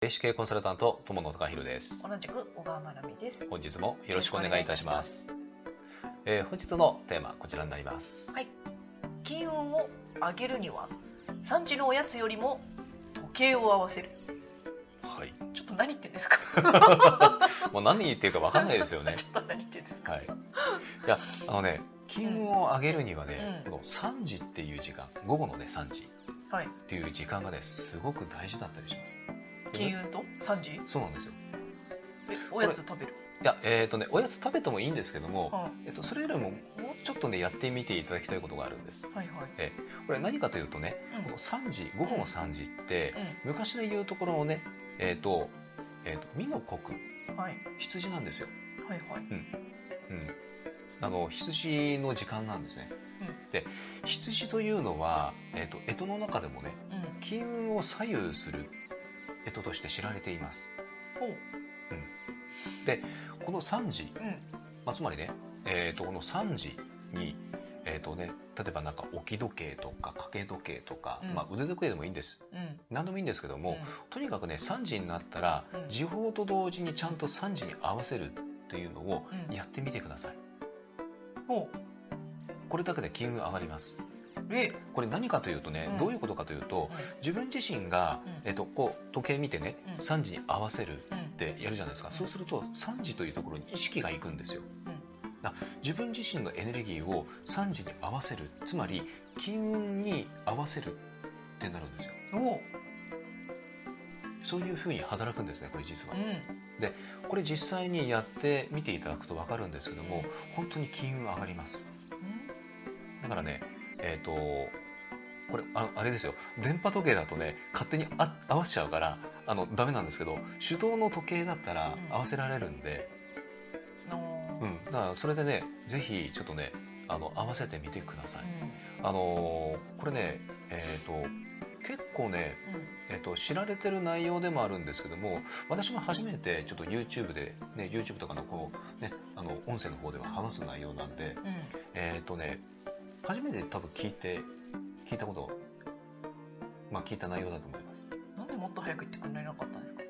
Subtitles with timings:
[0.00, 2.08] 霊視系コンサルタント友野隆弘です。
[2.08, 3.46] 同じく小川真奈美です。
[3.50, 5.28] 本日もよろしくお願いいたします。
[6.24, 8.32] えー本日のテーマこちらになります。
[8.32, 8.48] はい。
[9.24, 10.88] 金運を上げるには
[11.44, 12.62] 3時のおやつよりも
[13.12, 14.08] 時計を合わせる。
[15.02, 16.38] はい、ちょっと何言ってんですか？
[17.70, 19.12] もう何言ってるかわかんないですよね。
[19.18, 20.12] ちょっと何言ってんですか？
[20.12, 20.24] はい。
[20.24, 20.28] い
[21.08, 23.70] やあのね金運を上げるにはね、うん。
[23.72, 26.08] この3時っていう時間午後のね3時
[26.50, 26.66] はい。
[26.66, 29.18] っていう時間がねすごく大事だったりします
[29.72, 30.80] 金運と3時？
[30.86, 31.32] そうなんですよ。
[32.30, 33.14] えおやつ食べる？
[33.42, 36.56] いやえっ、とねおやつ食べてもいいんですけども、はえっと、それよりもも
[37.00, 39.06] うちょっとねやってみていただきたいことがあるんです。
[39.06, 39.26] いはい。
[39.26, 39.72] はい。
[40.06, 41.22] これ何かというとね、うん。
[41.24, 43.14] この3時午後の3時って、
[43.44, 44.62] う昔で言うところのね
[44.98, 45.48] えっ、と,、
[46.04, 46.98] えー、と美の国
[47.32, 47.54] んはい。
[47.78, 48.48] 羊なんですよ、
[48.86, 49.20] はいはい。
[49.20, 49.46] うん、
[51.00, 52.90] あの羊の時間なんですね、
[53.52, 53.64] で
[54.04, 57.20] 羊というのは、えー、と干支の中でもねうん。
[57.20, 58.68] 金運を左右する
[59.44, 60.68] 干支として知られています。
[61.18, 61.36] ほう。
[63.44, 64.26] この3時、うん。
[64.84, 65.30] まあ、つまりね、
[65.66, 66.76] えー、とこの3時
[67.12, 67.36] に
[67.86, 71.34] えーとね、例えばなんか置き時計とか掛け時計とか、うん。
[71.34, 72.42] まあ、腕時計でもいいんです。
[72.52, 72.78] うん。
[72.90, 73.78] 何でもいいんですけども、
[74.10, 75.88] とにかくね3時になったら、うん。
[75.88, 78.34] 時報と同時にちゃんと3時に合わせるっ
[78.70, 79.54] ていうのをうん。
[79.54, 80.36] やってみてください、
[81.48, 81.68] ほ
[82.68, 83.98] これだけで金運上がります
[84.50, 84.56] う。
[84.56, 84.72] え。
[84.94, 85.98] これ何かというとね、うん。
[85.98, 88.32] どういうことかというと自分自身が、うん。
[88.44, 90.04] えっとこう時計見てね、うん。
[90.04, 91.18] 3時に合わせるうん。
[91.18, 92.14] ってやるじゃないですか、うん。
[92.14, 94.62] そうすると3時というところに意識がいくんですよ、
[95.82, 98.50] 自分自身のエネルギーを3時に合わせる。
[98.66, 99.02] つまり
[99.38, 100.98] 金運に合わせるっ
[101.60, 102.12] てなるんですよ。
[104.42, 106.14] そういうふうに働くんですねこれ実は。
[106.14, 106.42] うん。
[107.28, 110.24] これ実際にやってみていただくと分かるんですけども
[110.56, 111.86] 本当に金運上がります。
[113.22, 113.60] だからね
[114.02, 114.32] えっ、と
[115.50, 123.08] これああれですよ電波時計だとね勝手にあ合わせちゃうからあのダメなんですけど手動の時計だったらうん合わせられるんで、
[124.60, 124.68] うん。
[124.68, 126.72] うんだからそれでねぜひちょっとね
[127.08, 128.42] あの合わせてみてください、
[129.00, 129.06] うん。
[129.06, 130.40] あのーこれね
[130.70, 131.12] えっ、と
[131.86, 132.54] 結構ね、
[133.08, 141.46] えっと知られてる内容でもあるんですけども私も初めてちょっと YouTube で、ね、YouTube とかのこう、ね、あの音声の方では話す内容なんでうん。
[141.46, 141.54] うん。
[141.94, 142.60] えっ、とね
[143.30, 144.40] 初めて多分聞いて
[145.08, 145.50] 聞いたこと
[146.90, 148.10] まあ聞いた内容だと思います。
[148.36, 150.00] なんでもっと早く言ってくれなかったんですか？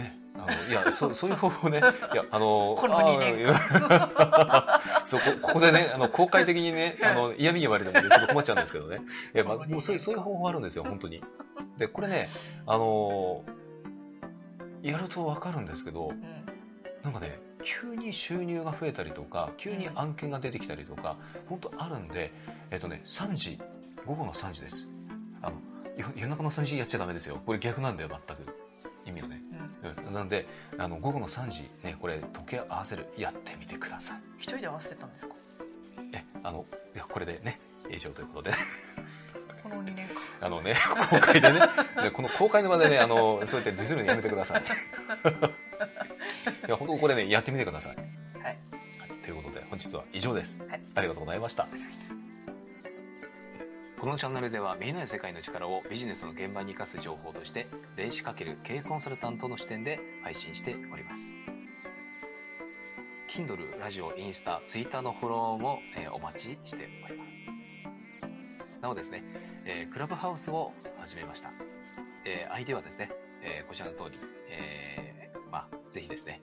[0.00, 1.80] ねあのいやそ そういう方法ね
[2.14, 3.44] いやあのこの二年。
[5.04, 9.02] そうこここでねあの公開的にねあの嫌味言われてもねちょっと困っちゃうんですけどね。
[9.34, 11.22] いや、まあ、もうそういうそういう方法あるんですよ本当に。
[11.76, 12.28] でこれね
[12.66, 13.44] あの
[14.80, 16.46] やると分かるんですけどうん。
[17.02, 21.16] なんかね急に収入が増えたりとか急に案件が出てきたりとか
[21.48, 22.30] 本当あるんで
[22.70, 23.58] えっとね3時
[24.06, 24.86] 午後の3時です。
[25.42, 25.56] あの
[25.96, 27.42] よ夜中の3時やっちゃダメですよ。
[27.44, 28.46] これ逆なんだよ全く。
[29.04, 29.40] 意味はね、
[29.96, 30.06] うん。
[30.06, 30.46] うん、なんで
[30.78, 33.08] あの午後の3時ねこれ時計合わせる。
[33.18, 34.18] やってみてください。
[34.38, 35.34] 一人で合わせてたんですか？
[36.12, 37.58] えあのいやこれでね
[37.90, 38.56] 以上ということで。
[39.64, 40.14] この2年間。
[40.46, 40.76] あのね
[41.10, 41.58] 公開でね。
[41.58, 44.62] ねこの公開の場でねあのそうやってディスるのやめてください
[46.66, 47.96] いや本当これねやってみてください。
[47.96, 48.06] はい。
[48.44, 48.50] は
[49.06, 50.82] い、ということで本日は以上です、はい。
[50.96, 51.68] ありがとうございました。
[54.00, 57.66] このチャンネルでは見えない世界の力をビジネスの現場に生かす情報として
[57.96, 61.34] 電子×経営コンサルタントの視点で配信しております。
[63.28, 67.42] Kindle、ラジオ、インスタ、ツイッターのフォローも、えーお待ちしております。
[68.80, 69.22] なおですね、
[69.64, 71.52] えークラブハウスを始めました、
[72.24, 73.10] えー ID はですね、
[73.42, 74.18] えーこちらの通り、
[74.50, 76.42] えーまあ、ぜひですね、